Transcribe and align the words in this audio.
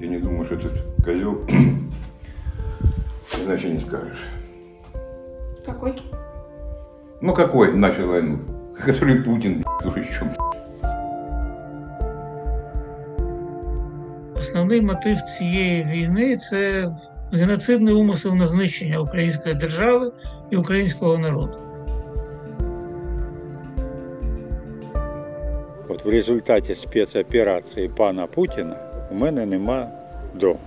Я 0.00 0.08
не 0.08 0.18
думаю, 0.18 0.44
что 0.46 0.54
этот 0.56 1.04
козел 1.04 1.40
иначе 3.44 3.70
не 3.70 3.80
скажешь. 3.80 4.26
Какой? 5.64 5.94
Ну 7.20 7.34
какой 7.34 7.72
начал 7.72 8.08
войну? 8.08 8.38
Который 8.78 9.22
Путин, 9.22 9.64
дурачок. 9.82 10.28
Основний 14.36 14.80
мотив 14.80 15.20
цієї 15.22 15.84
війни 15.84 16.36
це 16.36 16.90
геноцидний 17.32 17.94
умисел 17.94 18.34
на 18.34 18.46
знищення 18.46 18.98
української 18.98 19.54
держави 19.54 20.12
і 20.50 20.56
українського 20.56 21.18
народу. 21.18 21.58
От 25.88 26.04
в 26.04 26.08
результаті 26.08 26.74
спецоперації 26.74 27.88
пана 27.88 28.26
Путіна 28.26 28.76
у 29.11 29.15
мене 29.15 29.45
нема 29.45 29.87
дому. 30.33 30.59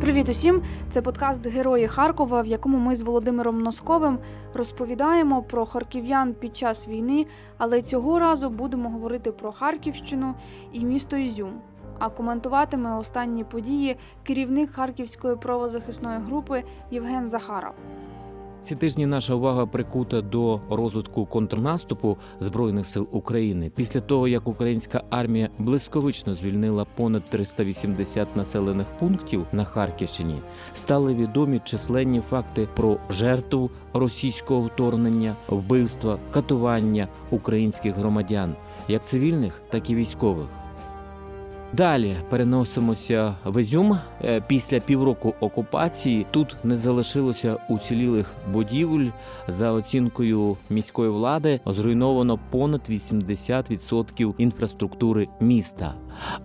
Привіт 0.00 0.28
усім! 0.28 0.62
Це 0.92 1.02
подкаст 1.02 1.46
Герої 1.46 1.86
Харкова, 1.88 2.42
в 2.42 2.46
якому 2.46 2.78
ми 2.78 2.96
з 2.96 3.02
Володимиром 3.02 3.62
Носковим 3.62 4.18
розповідаємо 4.54 5.42
про 5.42 5.66
харків'ян 5.66 6.34
під 6.34 6.56
час 6.56 6.88
війни, 6.88 7.26
але 7.58 7.82
цього 7.82 8.18
разу 8.18 8.50
будемо 8.50 8.90
говорити 8.90 9.32
про 9.32 9.52
Харківщину 9.52 10.34
і 10.72 10.84
місто 10.84 11.16
Ізюм. 11.16 11.52
А 11.98 12.08
коментуватиме 12.08 12.98
останні 12.98 13.44
події 13.44 13.96
керівник 14.22 14.70
харківської 14.70 15.36
правозахисної 15.36 16.18
групи 16.18 16.64
Євген 16.90 17.30
Захаров. 17.30 17.72
Ці 18.62 18.76
тижні 18.76 19.06
наша 19.06 19.34
увага 19.34 19.66
прикута 19.66 20.20
до 20.20 20.60
розвитку 20.70 21.26
контрнаступу 21.26 22.18
збройних 22.40 22.86
сил 22.86 23.08
України 23.10 23.70
після 23.76 24.00
того, 24.00 24.28
як 24.28 24.48
українська 24.48 25.02
армія 25.10 25.48
блискавично 25.58 26.34
звільнила 26.34 26.86
понад 26.96 27.24
380 27.24 28.36
населених 28.36 28.86
пунктів 28.98 29.46
на 29.52 29.64
Харківщині, 29.64 30.34
стали 30.74 31.14
відомі 31.14 31.60
численні 31.64 32.20
факти 32.20 32.68
про 32.76 32.96
жертву 33.10 33.70
російського 33.92 34.60
вторгнення, 34.60 35.36
вбивства, 35.48 36.18
катування 36.30 37.08
українських 37.30 37.94
громадян, 37.96 38.54
як 38.88 39.04
цивільних, 39.04 39.60
так 39.70 39.90
і 39.90 39.94
військових. 39.94 40.46
Далі 41.72 42.16
переносимося 42.28 43.34
в 43.44 43.60
Ізюм. 43.60 43.98
Е, 44.24 44.42
Після 44.46 44.80
півроку 44.80 45.34
окупації 45.40 46.26
тут 46.30 46.56
не 46.64 46.76
залишилося 46.76 47.56
уцілілих 47.68 48.32
будівель. 48.52 49.08
За 49.48 49.72
оцінкою 49.72 50.56
міської 50.70 51.10
влади 51.10 51.60
зруйновано 51.66 52.38
понад 52.50 52.80
80% 52.88 54.34
інфраструктури 54.38 55.28
міста. 55.40 55.94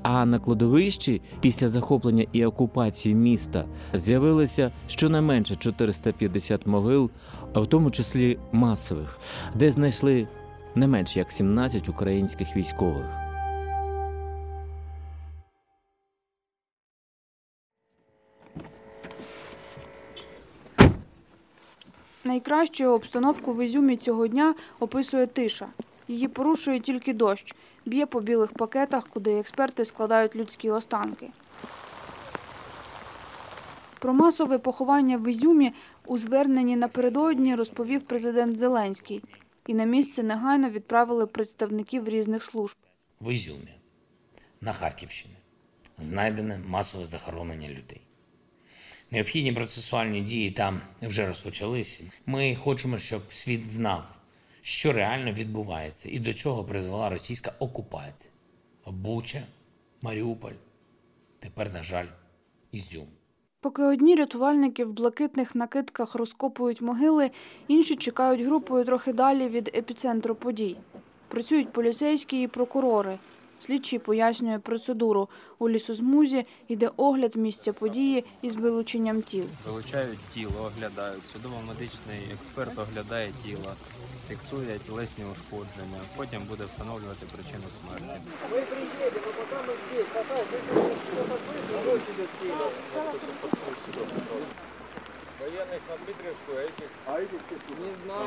А 0.04 0.26
на 0.26 0.40
кладовищі 0.40 1.22
після 1.42 1.70
захоплення 1.70 2.26
і 2.32 2.46
окупації 2.46 3.16
міста 3.16 3.66
з'явилося 3.94 4.72
щонайменше 4.88 5.56
450 5.56 6.66
могил, 6.66 7.10
в 7.56 7.68
тому 7.68 7.92
числі 7.92 8.38
масових, 8.52 9.20
де 9.56 9.72
знайшли 9.72 10.28
не 10.76 10.88
менш 10.88 11.18
як 11.18 11.32
17 11.32 11.90
українських 11.90 12.56
військових. 12.56 13.25
Найкращу 22.26 22.86
обстановку 22.86 23.54
в 23.54 23.66
Ізюмі 23.66 23.98
цього 23.98 24.28
дня 24.28 24.56
описує 24.80 25.28
тиша. 25.28 25.68
Її 26.08 26.28
порушує 26.28 26.80
тільки 26.80 27.14
дощ, 27.14 27.56
б'є 27.86 28.06
по 28.06 28.22
білих 28.22 28.54
пакетах, 28.54 29.08
куди 29.08 29.40
експерти 29.40 29.86
складають 29.86 30.36
людські 30.36 30.70
останки. 30.72 31.30
Про 34.00 34.14
масове 34.14 34.58
поховання 34.58 35.18
в 35.18 35.28
Ізюмі 35.28 35.74
у 36.06 36.18
зверненні 36.18 36.76
напередодні 36.76 37.56
розповів 37.56 38.02
президент 38.02 38.60
Зеленський. 38.60 39.22
І 39.68 39.74
на 39.74 39.84
місце 39.84 40.24
негайно 40.24 40.70
відправили 40.70 41.28
представників 41.28 42.10
різних 42.10 42.44
служб. 42.44 42.76
в 43.22 43.32
Ізюмі 43.32 43.76
на 44.62 44.74
Харківщині 44.74 45.36
знайдене 45.98 46.60
масове 46.68 47.06
захоронення 47.06 47.70
людей. 47.70 48.02
Необхідні 49.16 49.54
процесуальні 49.54 50.22
дії 50.22 50.52
там 50.52 50.82
вже 51.02 51.28
розпочалися. 51.28 52.04
Ми 52.26 52.56
хочемо, 52.56 53.00
щоб 53.00 53.22
світ 53.30 53.68
знав, 53.68 54.04
що 54.62 54.94
реально 54.94 55.32
відбувається 55.32 56.10
і 56.12 56.20
до 56.20 56.34
чого 56.34 56.64
призвела 56.64 57.10
російська 57.10 57.54
окупація. 57.60 58.34
Буча, 58.88 59.42
Маріуполь, 60.02 60.52
тепер, 61.40 61.74
на 61.74 61.84
жаль, 61.84 62.06
Ізюм. 62.72 63.08
Поки 63.62 63.84
одні 63.84 64.16
рятувальники 64.16 64.86
в 64.86 64.94
блакитних 64.94 65.56
накидках 65.56 66.16
розкопують 66.16 66.82
могили, 66.82 67.32
інші 67.68 67.96
чекають 67.96 68.42
групою 68.42 68.86
трохи 68.86 69.14
далі 69.14 69.48
від 69.48 69.68
епіцентру 69.76 70.36
подій. 70.36 70.78
Працюють 71.28 71.74
поліцейські 71.74 72.42
і 72.42 72.48
прокурори. 72.48 73.20
Слідчий 73.60 74.00
пояснює 74.00 74.60
процедуру. 74.60 75.30
У 75.60 75.70
лісозмузі 75.70 76.46
йде 76.68 76.92
огляд 76.98 77.36
місця 77.36 77.74
події 77.74 78.26
із 78.42 78.56
вилученням 78.56 79.22
тіл. 79.22 79.46
Вилучають 79.66 80.20
тіло, 80.34 80.52
оглядають. 80.66 81.24
Судово-медичний 81.34 82.34
експерт 82.34 82.80
оглядає 82.80 83.32
тіло, 83.44 83.74
фіксує 84.30 84.80
тілесні 84.86 85.24
ушкодження. 85.26 86.00
Потім 86.18 86.42
буде 86.50 86.64
встановлювати 86.66 87.26
причину 87.34 87.64
смерті. 87.80 88.22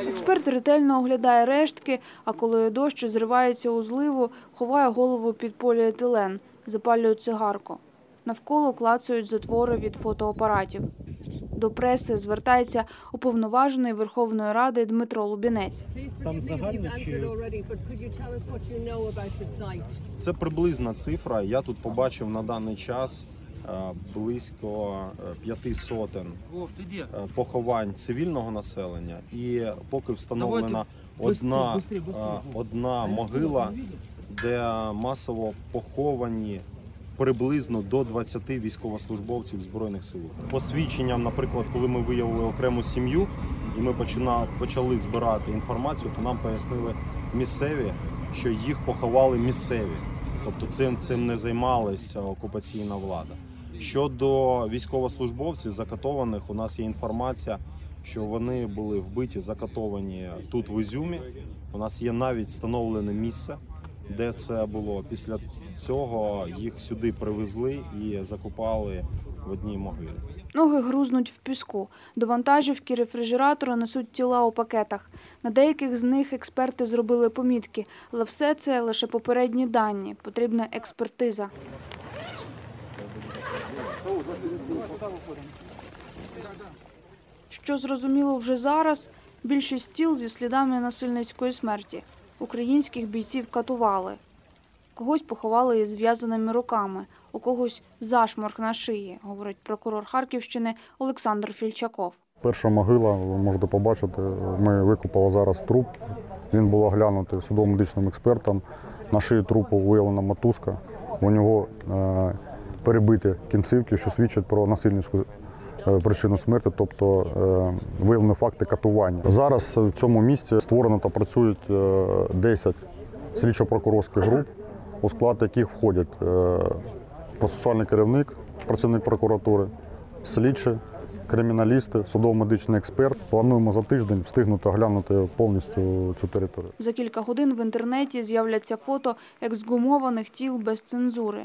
Експерт 0.09 0.49
ретельно 0.49 0.99
оглядає 0.99 1.47
рештки, 1.47 1.99
а 2.25 2.33
коли 2.33 2.71
дощ 2.71 3.05
зривається 3.05 3.71
у 3.71 3.83
зливу, 3.83 4.31
ховає 4.55 4.89
голову 4.89 5.33
під 5.33 5.55
поліетилен, 5.55 6.41
запалює 6.67 7.15
цигарку. 7.15 7.79
Навколо 8.25 8.73
клацають 8.73 9.27
затвори 9.27 9.77
від 9.77 9.95
фотоапаратів. 9.95 10.83
До 11.53 11.71
преси 11.71 12.17
звертається 12.17 12.85
уповноважений 13.13 13.93
Верховної 13.93 14.53
Ради 14.53 14.87
Дмитро 14.87 15.27
Лубінець. 15.27 15.83
Там 16.25 16.41
загально 16.41 16.91
чи 16.99 17.25
Це 20.21 20.33
приблизна 20.33 20.95
цифра. 20.95 21.43
Я 21.43 21.63
тут 21.63 21.77
побачив 21.79 22.31
на 22.31 22.43
даний 22.43 22.77
час 22.77 23.27
близько 24.15 25.01
е, 25.19 25.35
п'яти 25.45 25.75
сотень 25.75 26.33
е, 26.93 27.07
поховань 27.35 27.95
цивільного 27.95 28.51
населення, 28.51 29.19
і 29.33 29.63
поки 29.91 30.13
встановлена 30.13 30.85
одна, 31.19 31.83
е, 31.93 32.01
одна 32.55 33.07
могила, 33.07 33.73
де 34.43 34.63
масово 34.93 35.53
поховані. 35.73 36.61
Приблизно 37.17 37.83
до 37.83 38.05
20 38.05 38.51
військовослужбовців 38.51 39.61
збройних 39.61 40.05
сил. 40.05 40.21
По 40.51 40.61
свідченням, 40.61 41.23
наприклад, 41.23 41.67
коли 41.73 41.89
ми 41.89 42.01
виявили 42.01 42.45
окрему 42.45 42.83
сім'ю 42.83 43.29
і 43.79 43.81
ми 43.81 43.95
почали 44.59 44.99
збирати 44.99 45.53
інформацію, 45.53 46.11
то 46.17 46.23
нам 46.23 46.39
пояснили 46.39 46.95
місцеві, 47.35 47.93
що 48.35 48.49
їх 48.49 48.79
поховали 48.85 49.39
місцеві. 49.39 49.97
Тобто 50.45 50.67
цим 50.67 50.97
цим 50.99 51.27
не 51.27 51.37
займалася 51.37 52.21
окупаційна 52.21 52.97
влада. 52.97 53.35
Щодо 53.79 54.59
військовослужбовців 54.69 55.71
закатованих, 55.73 56.51
у 56.51 56.55
нас 56.55 56.79
є 56.79 56.85
інформація, 56.85 57.59
що 58.05 58.25
вони 58.25 58.67
були 58.67 58.99
вбиті, 58.99 59.41
закатовані 59.41 60.31
тут 60.51 60.69
в 60.69 60.81
Ізюмі. 60.81 61.21
У 61.73 61.79
нас 61.79 62.03
є 62.03 62.13
навіть 62.13 62.49
встановлене 62.49 63.13
місце, 63.13 63.57
де 64.17 64.33
це 64.33 64.67
було. 64.67 65.05
Після 65.09 65.39
цього 65.87 66.47
їх 66.59 66.81
сюди 66.81 67.13
привезли 67.13 67.81
і 68.03 68.23
закопали 68.23 69.05
в 69.47 69.51
одній 69.51 69.79
могилі. 69.79 70.09
Ноги 70.55 70.81
грузнуть 70.81 71.31
в 71.31 71.39
піску. 71.39 71.89
До 72.17 72.27
вантажівки 72.27 72.95
рефрижератора 72.95 73.77
несуть 73.77 74.13
тіла 74.13 74.45
у 74.45 74.53
пакетах. 74.53 75.11
На 75.43 75.51
деяких 75.51 75.97
з 75.97 76.03
них 76.03 76.33
експерти 76.33 76.87
зробили 76.87 77.31
помітки, 77.31 77.87
але 78.13 78.25
все 78.25 78.55
це 78.55 78.81
лише 78.81 79.07
попередні 79.07 79.67
дані. 79.67 80.17
Потрібна 80.23 80.69
експертиза. 80.73 81.51
Що 87.51 87.79
зрозуміло 87.79 88.37
вже 88.37 88.57
зараз, 88.57 89.11
більшість 89.45 89.93
тіл 89.93 90.17
зі 90.17 90.29
слідами 90.29 90.81
насильницької 90.81 91.53
смерті. 91.53 92.03
Українських 92.39 93.09
бійців 93.09 93.47
катували. 93.51 94.13
Когось 94.95 95.23
поховали 95.23 95.81
із 95.81 95.89
зв'язаними 95.89 96.53
руками, 96.53 97.07
у 97.33 97.39
когось 97.39 97.83
зашморк 98.01 98.59
на 98.59 98.75
шиї, 98.75 99.19
говорить 99.23 99.57
прокурор 99.63 100.05
Харківщини 100.05 100.75
Олександр 100.99 101.53
Фільчаков. 101.53 102.13
Перша 102.43 102.69
могила, 102.69 103.13
ви 103.13 103.43
можете 103.43 103.67
побачити, 103.67 104.23
ми 104.61 104.85
викопали 104.85 105.33
зараз 105.33 105.61
труп. 105.61 105.87
Він 106.55 106.69
був 106.69 106.83
оглянутий 106.83 107.41
судово-медичним 107.41 108.09
експертом. 108.09 108.63
На 109.13 109.21
шиї 109.21 109.43
трупу 109.43 109.79
виявлена 109.79 110.21
мотузка. 110.21 110.79
У 111.21 111.31
нього 111.31 111.67
е, 112.81 112.85
перебиті 112.85 113.35
кінцівки, 113.51 113.97
що 113.97 114.11
свідчать 114.11 114.47
про 114.47 114.67
насильницьку 114.67 115.25
е, 115.87 115.99
причину 116.03 116.37
смерті, 116.37 116.71
тобто 116.77 117.27
е, 118.01 118.05
виявлені 118.05 118.35
факти 118.35 118.65
катування. 118.65 119.23
Зараз 119.25 119.77
в 119.77 119.93
цьому 119.93 120.21
місті 120.21 120.61
створено 120.61 120.99
та 120.99 121.09
працюють 121.09 121.71
е, 121.71 122.07
10 122.35 122.75
слідчо-прокурорських 123.35 124.23
груп, 124.25 124.47
у 125.03 125.09
склад 125.09 125.37
яких 125.41 125.71
входять 125.71 126.23
е, 126.23 126.59
процесуальний 127.39 127.87
керівник, 127.87 128.33
працівник 128.67 129.05
прокуратури, 129.05 129.67
слідчі, 130.25 130.71
криміналісти, 131.27 131.99
судово-медичний 131.99 132.79
експерт. 132.79 133.19
Плануємо 133.31 133.73
за 133.73 133.83
тиждень 133.83 134.23
встигнути 134.27 134.69
оглянути 134.69 135.29
повністю 135.37 136.15
цю 136.21 136.27
територію. 136.27 136.73
За 136.79 136.93
кілька 136.93 137.21
годин 137.21 137.55
в 137.55 137.61
інтернеті 137.61 138.23
з'являться 138.23 138.77
фото 138.77 139.17
ексгумованих 139.41 140.29
тіл 140.31 140.57
без 140.57 140.81
цензури. 140.81 141.41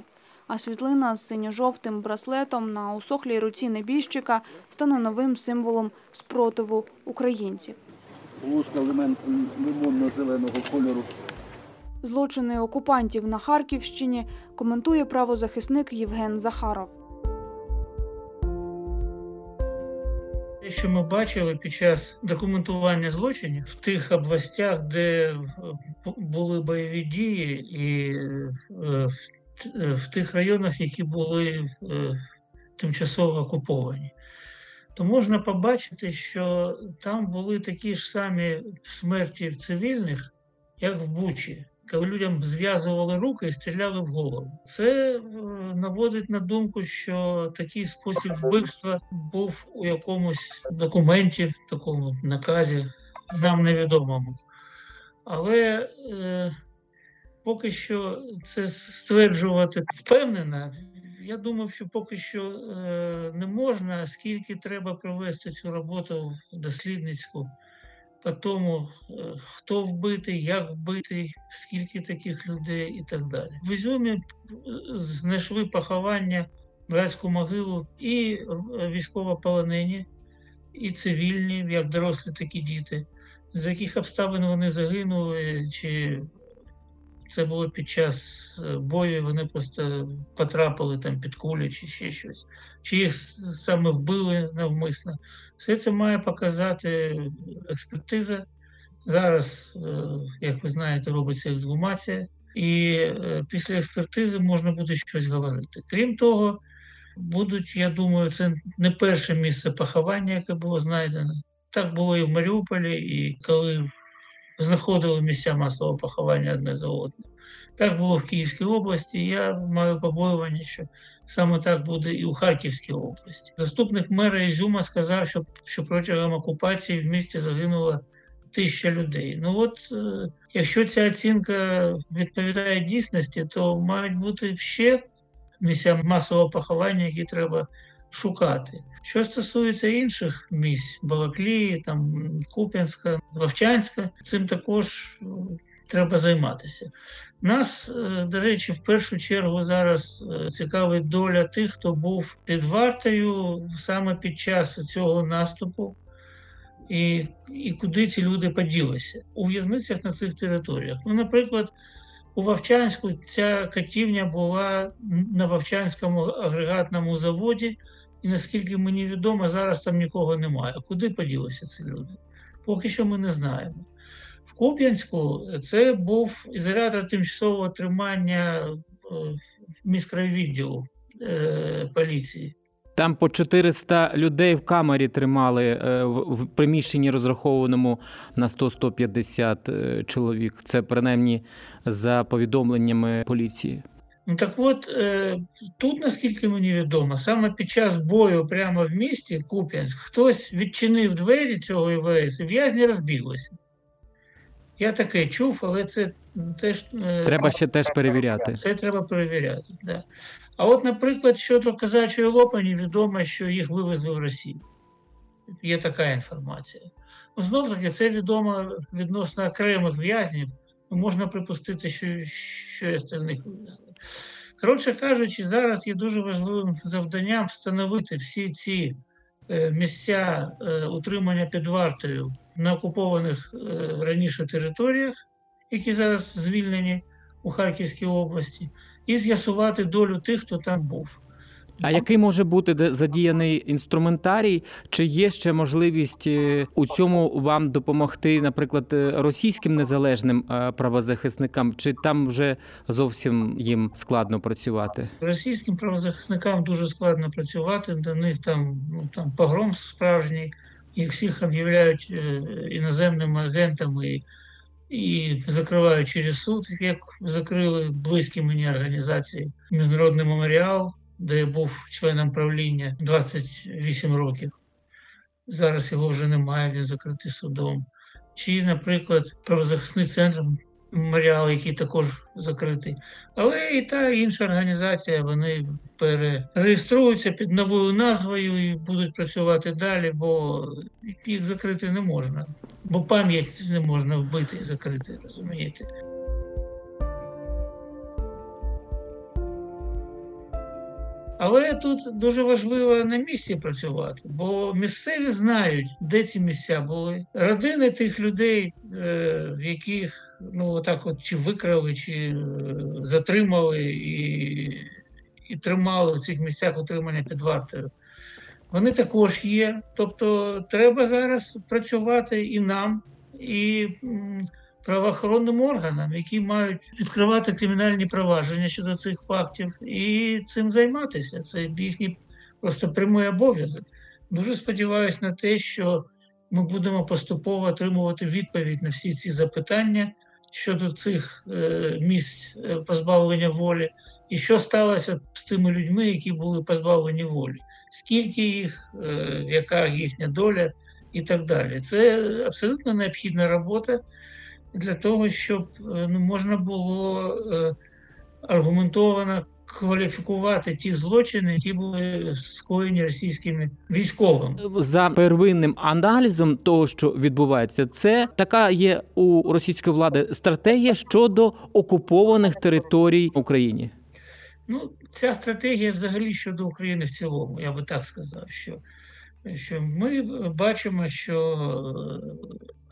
А 0.48 0.58
світлина 0.58 1.16
з 1.16 1.28
синьо-жовтим 1.28 2.02
браслетом 2.02 2.74
на 2.74 2.94
усохлій 2.94 3.40
руці 3.40 3.70
небіжчика 3.70 4.42
стане 4.70 5.00
новим 5.00 5.38
символом 5.38 5.92
спротиву 6.12 6.86
українців. 7.06 7.76
Полоска 8.42 8.80
лимонно-зеленого 8.80 10.72
кольору. 10.72 11.04
Злочини 12.04 12.60
окупантів 12.60 13.28
на 13.28 13.38
Харківщині 13.38 14.26
коментує 14.56 15.06
правозахисник 15.06 15.94
Євген 15.94 16.40
Захаров. 16.40 16.90
Те, 20.62 20.70
що 20.70 20.90
ми 20.90 21.04
бачили 21.04 21.56
під 21.56 21.72
час 21.72 22.18
документування 22.24 23.12
злочинів 23.12 23.64
в 23.64 23.76
тих 23.76 24.12
областях, 24.12 24.82
де 24.84 25.36
були 26.18 26.62
бойові 26.62 27.04
дії, 27.04 27.78
і 27.82 28.16
е, 28.72 29.10
в 29.76 30.08
тих 30.08 30.34
районах, 30.34 30.82
які 30.82 31.04
були 31.04 31.70
е, 31.84 32.28
тимчасово 32.76 33.40
окуповані, 33.40 34.12
то 34.94 35.04
можна 35.04 35.40
побачити, 35.40 36.12
що 36.12 36.78
там 37.02 37.28
були 37.28 37.60
такі 37.60 37.96
ж 37.96 38.12
самі 38.12 38.64
смерті 38.84 39.52
цивільних, 39.52 40.34
як 40.80 40.98
в 40.98 41.08
Бучі, 41.08 41.66
коли 41.92 42.06
людям 42.06 42.44
зв'язували 42.44 43.18
руки 43.18 43.48
і 43.48 43.52
стріляли 43.52 44.02
в 44.02 44.06
голову. 44.06 44.60
Це 44.66 45.16
е, 45.16 45.22
наводить 45.76 46.30
на 46.30 46.40
думку, 46.40 46.84
що 46.84 47.52
такий 47.56 47.86
спосіб 47.86 48.34
вбивства 48.36 49.02
був 49.12 49.68
у 49.74 49.86
якомусь 49.86 50.64
документі, 50.72 51.54
такому 51.70 52.18
наказі, 52.24 52.86
нам 53.42 53.64
невідомому. 53.64 54.36
Але 55.26 55.90
е, 56.12 56.56
поки 57.44 57.72
що 57.72 58.24
це 58.44 58.68
стверджувати 58.68 59.84
впевнено. 59.96 60.74
Я 61.26 61.38
думав, 61.38 61.72
що 61.72 61.88
поки 61.88 62.18
що 62.18 62.44
е, 62.44 63.32
не 63.36 63.48
можна, 63.48 64.02
оскільки 64.02 64.56
треба 64.56 64.94
провести 64.94 65.52
цю 65.52 65.72
роботу 65.72 66.32
дослідницьку 66.54 67.50
по 68.24 68.32
тому, 68.32 68.90
хто 69.38 69.84
вбитий, 69.84 70.44
як 70.44 70.70
вбитий, 70.72 71.34
скільки 71.52 72.02
таких 72.02 72.48
людей 72.48 72.92
і 72.92 73.04
так 73.10 73.28
далі. 73.28 73.52
В 73.64 73.72
Ізюмі 73.72 74.10
е, 74.12 74.22
знайшли 74.94 75.66
поховання, 75.66 76.48
братську 76.90 77.30
могилу 77.30 77.88
і 78.00 78.34
е, 78.34 78.88
військовополонені, 78.88 80.06
і 80.74 80.92
цивільні, 80.92 81.66
як 81.70 81.90
дорослі, 81.90 82.32
так 82.32 82.56
і 82.56 82.62
діти. 82.62 83.06
З 83.54 83.68
яких 83.68 83.98
обставин 83.98 84.46
вони 84.46 84.70
загинули, 84.70 85.68
чи 85.72 86.22
це 87.34 87.46
було 87.46 87.70
під 87.70 87.90
час 87.90 88.40
е, 88.66 88.78
бою, 88.78 89.24
вони 89.24 89.46
просто 89.46 90.10
потрапили 90.36 90.98
там 90.98 91.20
під 91.20 91.36
кулі 91.36 91.70
чи 91.70 91.88
ще 91.88 92.12
щось, 92.12 92.48
чи 92.82 92.98
їх 92.98 93.14
саме 93.14 93.92
вбили 93.92 94.50
навмисно. 94.54 95.18
Все 95.58 95.76
це 95.76 95.92
має 95.92 96.20
показати 96.20 97.22
експертиза. 97.70 98.46
Зараз, 99.06 99.74
е, 99.76 99.80
як 100.42 100.64
ви 100.64 100.70
знаєте, 100.70 101.12
робиться 101.12 101.52
ексгумація, 101.52 102.28
і 102.56 102.94
е, 102.96 103.44
після 103.50 103.76
експертизи 103.76 104.40
можна 104.40 104.72
буде 104.72 104.96
щось 104.96 105.26
говорити. 105.26 105.80
Крім 105.90 106.16
того, 106.16 106.60
будуть, 107.18 107.76
я 107.76 107.90
думаю, 107.90 108.32
це 108.32 108.54
не 108.78 108.92
перше 108.92 109.36
місце 109.36 109.72
поховання, 109.72 110.34
яке 110.34 110.54
було 110.54 110.80
знайдено. 110.80 111.34
Так 111.70 111.94
було 111.94 112.18
і 112.18 112.24
в 112.24 112.30
Маріуполі, 112.30 112.96
і 112.96 113.40
коли 113.44 113.90
знаходили 114.60 115.22
місця 115.22 115.54
масового 115.54 115.98
поховання 115.98 116.54
одне 116.54 116.76
за 116.76 116.88
одним. 116.88 117.26
Так 117.76 117.98
було 117.98 118.18
в 118.18 118.24
Київській 118.24 118.66
області. 118.66 119.26
Я 119.26 119.54
маю 119.54 120.00
побоювання, 120.00 120.62
що 120.62 120.84
саме 121.26 121.60
так 121.60 121.86
буде 121.86 122.14
і 122.14 122.26
у 122.26 122.34
Харківській 122.34 122.94
області. 122.94 123.54
Заступник 123.58 124.12
мера 124.12 124.42
Ізюма 124.42 124.84
сказав, 124.84 125.28
що, 125.28 125.44
що 125.64 125.86
протягом 125.86 126.34
окупації 126.34 127.00
в 127.00 127.06
місті 127.06 127.40
загинуло 127.40 128.00
тисяча 128.52 128.92
людей. 128.92 129.40
Ну 129.42 129.58
от 129.58 129.90
е, 129.92 130.32
якщо 130.54 130.86
ця 130.86 131.08
оцінка 131.08 131.94
відповідає 132.12 132.80
дійсності, 132.80 133.46
то 133.46 133.80
мають 133.80 134.18
бути 134.18 134.58
ще 134.58 135.04
місця 135.62 136.02
масового 136.04 136.50
поховання, 136.50 137.06
які 137.06 137.24
треба 137.24 137.68
шукати. 138.14 138.84
Що 139.02 139.24
стосується 139.24 139.88
інших 139.88 140.48
місць 140.52 141.00
Балаклії, 141.02 141.82
там 141.86 142.30
Куп'янська, 142.52 143.20
Вовчанська, 143.34 144.10
цим 144.24 144.48
також 144.48 145.18
е, 145.22 145.26
треба 145.88 146.18
займатися. 146.18 146.92
Нас, 147.42 147.90
е, 147.90 148.26
до 148.26 148.40
речі, 148.40 148.72
в 148.72 148.84
першу 148.84 149.18
чергу 149.18 149.64
зараз 149.64 150.26
е, 150.32 150.50
цікавить 150.50 151.08
доля 151.08 151.44
тих, 151.44 151.72
хто 151.72 151.94
був 151.94 152.38
під 152.46 152.64
вартою 152.64 153.62
саме 153.80 154.16
під 154.16 154.40
час 154.40 154.86
цього 154.86 155.24
наступу, 155.24 155.96
і, 156.90 157.28
і 157.54 157.74
куди 157.74 158.08
ці 158.08 158.22
люди 158.22 158.50
поділися 158.50 159.22
у 159.34 159.48
в'язницях 159.48 160.04
на 160.04 160.14
цих 160.14 160.34
територіях. 160.34 161.00
Ну, 161.06 161.14
наприклад, 161.14 161.74
у 162.36 162.42
Вовчанську 162.42 163.14
ця 163.14 163.68
катівня 163.68 164.26
була 164.26 164.92
на 165.34 165.46
Вовчанському 165.46 166.22
агрегатному 166.22 167.18
заводі, 167.18 167.78
і 168.24 168.28
наскільки 168.28 168.78
мені 168.78 169.06
відомо, 169.06 169.50
зараз 169.50 169.84
там 169.84 169.98
нікого 169.98 170.38
немає. 170.38 170.76
Куди 170.88 171.10
поділися 171.10 171.68
ці 171.68 171.84
люди? 171.84 172.14
Поки 172.66 172.90
що 172.90 173.06
ми 173.06 173.18
не 173.18 173.32
знаємо. 173.32 173.86
В 174.46 174.54
Куп'янську 174.54 175.42
це 175.62 175.94
був 175.94 176.46
ізолятор 176.54 177.08
тимчасового 177.08 177.70
тримання 177.70 178.60
е, 178.60 179.16
міськрайвідділу 179.84 180.86
е, 181.22 181.90
поліції. 181.96 182.56
Там 182.96 183.16
по 183.16 183.30
400 183.30 184.12
людей 184.16 184.56
в 184.56 184.66
камері 184.66 185.08
тримали 185.08 185.66
е, 185.66 186.04
в 186.06 186.48
приміщенні, 186.56 187.12
розрахованому 187.12 188.00
на 188.36 188.48
100-150 188.48 189.72
е, 189.72 190.04
чоловік. 190.04 190.54
Це 190.64 190.82
принаймні 190.82 191.44
за 191.86 192.24
повідомленнями 192.24 193.24
поліції. 193.28 193.84
Ну 194.26 194.36
так 194.36 194.54
от 194.58 194.90
е, 194.90 195.40
тут, 195.78 196.02
наскільки 196.02 196.50
мені 196.50 196.74
відомо, 196.74 197.18
саме 197.18 197.52
під 197.52 197.70
час 197.70 197.98
бою 197.98 198.48
прямо 198.48 198.86
в 198.86 198.92
місті 198.92 199.40
Куп'янськ 199.40 199.98
хтось 199.98 200.54
відчинив 200.54 201.16
двері 201.16 201.60
цього 201.60 201.92
ІВС 201.92 202.44
і 202.44 202.46
в'язні 202.46 202.86
розбіглися. 202.86 203.58
Я 204.80 204.92
таке 204.92 205.28
чув, 205.28 205.60
але 205.62 205.84
це 205.84 206.12
теж 206.60 206.86
е, 206.94 207.24
Треба 207.26 207.52
ще 207.52 207.68
теж 207.68 207.88
перевіряти. 207.96 208.54
Це 208.54 208.74
треба 208.74 209.02
перевіряти. 209.02 209.74
Да. 209.84 210.04
А 210.58 210.66
от, 210.66 210.84
наприклад, 210.84 211.38
щодо 211.38 211.74
казачої 211.74 212.28
лопані, 212.28 212.76
відомо, 212.76 213.24
що 213.24 213.50
їх 213.50 213.70
вивезли 213.70 214.16
в 214.16 214.18
Росію. 214.18 214.62
Є 215.64 215.78
така 215.78 216.06
інформація. 216.12 216.84
Ну, 217.38 217.44
знов 217.44 217.70
таки, 217.70 217.90
це 217.90 218.10
відомо 218.10 218.72
відносно 218.94 219.46
окремих 219.46 219.98
в'язнів. 219.98 220.50
Можна 220.90 221.28
припустити, 221.28 221.90
що, 221.90 222.20
що 222.26 222.90
і 222.90 222.96
остальних 222.96 223.46
вивезли. 223.46 223.88
Коротше 224.62 224.94
кажучи, 224.94 225.44
зараз 225.44 225.88
є 225.88 225.94
дуже 225.94 226.22
важливим 226.22 226.76
завданням 226.84 227.46
встановити 227.46 228.18
всі 228.18 228.50
ці 228.50 228.96
е, 229.50 229.72
місця 229.72 230.52
е, 230.62 230.86
утримання 230.86 231.46
під 231.46 231.68
вартою 231.68 232.34
на 232.56 232.74
окупованих 232.74 233.54
е, 233.54 233.58
раніше 234.02 234.46
територіях, 234.46 235.16
які 235.72 235.94
зараз 235.94 236.34
звільнені 236.36 237.04
у 237.44 237.52
Харківській 237.52 238.06
області, 238.06 238.70
і 239.06 239.18
з'ясувати 239.18 239.86
долю 239.86 240.20
тих, 240.20 240.42
хто 240.42 240.58
там 240.58 240.88
був. 240.88 241.20
А 241.82 241.92
який 241.92 242.18
може 242.18 242.44
бути 242.44 242.94
задіяний 242.94 243.64
інструментарій? 243.68 244.64
Чи 244.90 245.06
є 245.06 245.30
ще 245.30 245.54
можливість 245.54 246.28
е, 246.28 246.68
у 246.76 246.86
цьому 246.86 247.40
вам 247.40 247.72
допомогти, 247.72 248.42
наприклад, 248.42 248.94
е, 248.94 249.14
російським 249.18 249.76
незалежним 249.76 250.46
е, 250.52 250.72
правозахисникам? 250.72 251.76
Чи 251.76 251.94
там 252.04 252.28
вже 252.28 252.56
зовсім 252.88 253.56
їм 253.60 253.92
складно 253.94 254.40
працювати? 254.40 255.10
Російським 255.22 255.78
правозахисникам 255.78 256.64
дуже 256.64 256.88
складно 256.88 257.30
працювати, 257.30 257.96
до 257.96 258.16
них 258.16 258.38
там, 258.38 258.82
ну, 258.92 259.10
там 259.16 259.32
погром 259.32 259.74
справжній, 259.74 260.50
їх 260.96 261.12
всіх 261.12 261.44
об'являють 261.44 262.14
іноземними 262.70 263.48
агентами 263.48 264.20
і 264.90 265.44
закривають 265.48 266.08
через 266.08 266.40
суд, 266.40 266.66
як 266.80 266.98
закрили 267.22 267.90
близькі 267.92 268.42
мені 268.42 268.70
організації 268.70 269.52
Міжнародний 269.72 270.26
меморіал, 270.26 270.94
де 271.24 271.38
я 271.38 271.46
був 271.46 271.86
членом 271.90 272.32
правління 272.32 272.98
28 273.00 274.16
років. 274.16 274.52
Зараз 275.48 275.92
його 275.92 276.08
вже 276.08 276.28
немає, 276.28 276.72
він 276.72 276.86
закритий 276.86 277.32
судом. 277.32 277.86
Чи, 278.36 278.64
наприклад, 278.64 279.24
правозахисний 279.46 280.06
центр 280.06 280.42
меморіал, 280.92 281.50
який 281.50 281.74
також 281.74 282.06
закритий. 282.36 282.96
Але 283.36 283.72
і 283.72 283.82
та 283.82 284.10
і 284.10 284.20
інша 284.20 284.46
організація 284.46 285.22
вони 285.22 285.70
перереєструються 285.98 287.32
під 287.32 287.52
новою 287.52 287.94
назвою 287.94 288.72
і 288.72 288.76
будуть 288.76 289.14
працювати 289.14 289.72
далі, 289.72 290.12
бо 290.14 290.66
їх 291.26 291.46
закрити 291.46 291.92
не 291.92 292.02
можна. 292.02 292.46
Бо 292.84 293.04
пам'ять 293.04 293.64
не 293.70 293.80
можна 293.80 294.18
вбити 294.18 294.58
і 294.62 294.64
закрити, 294.64 295.20
розумієте? 295.24 295.86
Але 301.46 301.74
тут 301.74 302.00
дуже 302.14 302.44
важливо 302.44 302.96
на 302.96 303.18
місці 303.18 303.56
працювати, 303.56 304.22
бо 304.26 304.74
місцеві 304.74 305.32
знають, 305.32 305.88
де 306.02 306.24
ці 306.24 306.40
місця 306.40 306.82
були. 306.82 307.26
Родини 307.34 307.92
тих 307.92 308.20
людей, 308.20 308.74
е, 308.94 309.58
яких 309.62 310.40
ну 310.54 310.70
отак, 310.70 311.06
от 311.06 311.24
чи 311.24 311.36
викрали, 311.36 311.94
чи 311.94 312.14
е, 312.14 312.36
затримали 313.02 313.84
і, 313.84 314.64
і 315.50 315.58
тримали 315.62 316.14
в 316.14 316.20
цих 316.20 316.40
місцях 316.40 316.78
утримання 316.78 317.24
під 317.30 317.42
вартою. 317.42 317.92
Вони 318.72 318.92
також 318.92 319.46
є. 319.46 319.82
Тобто, 319.98 320.60
треба 320.70 321.08
зараз 321.08 321.60
працювати 321.70 322.46
і 322.46 322.60
нам, 322.60 323.04
і 323.40 323.88
правоохоронним 324.86 325.62
органам, 325.62 326.14
які 326.14 326.40
мають 326.40 326.92
відкривати 327.00 327.52
кримінальні 327.52 328.06
провадження 328.06 328.68
щодо 328.68 328.96
цих 328.96 329.22
фактів, 329.28 329.78
і 329.82 330.40
цим 330.48 330.72
займатися. 330.72 331.42
Це 331.42 331.70
їхній 331.78 332.18
просто 332.62 332.94
прямий 332.94 333.28
обов'язок. 333.28 333.84
Дуже 334.32 334.56
сподіваюся 334.56 335.18
на 335.22 335.32
те, 335.32 335.58
що 335.58 336.06
ми 336.52 336.64
будемо 336.64 337.06
поступово 337.06 337.66
отримувати 337.66 338.26
відповідь 338.26 338.84
на 338.84 338.90
всі 338.90 339.14
ці 339.14 339.32
запитання 339.32 340.12
щодо 340.52 340.92
цих 340.92 341.46
е, 341.52 341.98
місць 342.02 342.58
е, 342.58 342.76
позбавлення 342.76 343.50
волі, 343.50 343.90
і 344.30 344.38
що 344.38 344.60
сталося 344.60 345.20
з 345.34 345.44
тими 345.44 345.72
людьми, 345.72 346.08
які 346.08 346.32
були 346.32 346.64
позбавлені 346.64 347.24
волі, 347.24 347.58
скільки 347.92 348.42
їх, 348.42 348.94
е, 349.04 349.44
яка 349.48 349.88
їхня 349.88 350.28
доля 350.28 350.72
і 351.14 351.22
так 351.22 351.46
далі. 351.46 351.82
Це 351.82 352.22
абсолютно 352.46 352.94
необхідна 352.94 353.48
робота 353.48 354.00
для 354.74 354.96
того, 354.96 355.30
щоб 355.30 355.68
ну, 355.80 356.20
можна 356.20 356.58
було 356.58 357.28
е, 357.52 357.76
аргументовано 358.42 359.46
кваліфікувати 359.66 360.76
ті 360.76 360.96
злочини, 360.96 361.54
які 361.54 361.74
були 361.74 362.34
скоєні 362.36 363.04
російськими 363.04 363.70
військовими. 363.92 364.60
За 364.78 365.10
первинним 365.10 365.74
аналізом 365.78 366.58
того, 366.58 366.88
що 366.88 367.12
відбувається, 367.12 367.86
це 367.86 368.28
така 368.38 368.70
є 368.70 369.02
у 369.16 369.54
російської 369.54 369.96
влади 369.96 370.30
стратегія 370.32 370.94
щодо 370.94 371.54
окупованих 371.74 372.56
територій 372.56 373.30
Україні. 373.34 373.90
Ну, 374.68 374.92
ця 375.12 375.34
стратегія 375.34 375.92
взагалі 375.92 376.34
щодо 376.34 376.68
України 376.68 377.06
в 377.06 377.10
цілому, 377.10 377.60
я 377.62 377.72
би 377.72 377.84
так 377.84 378.06
сказав, 378.06 378.44
що 378.48 378.74
що 379.54 379.82
ми 379.82 380.22
бачимо, 380.50 381.08
що 381.08 381.58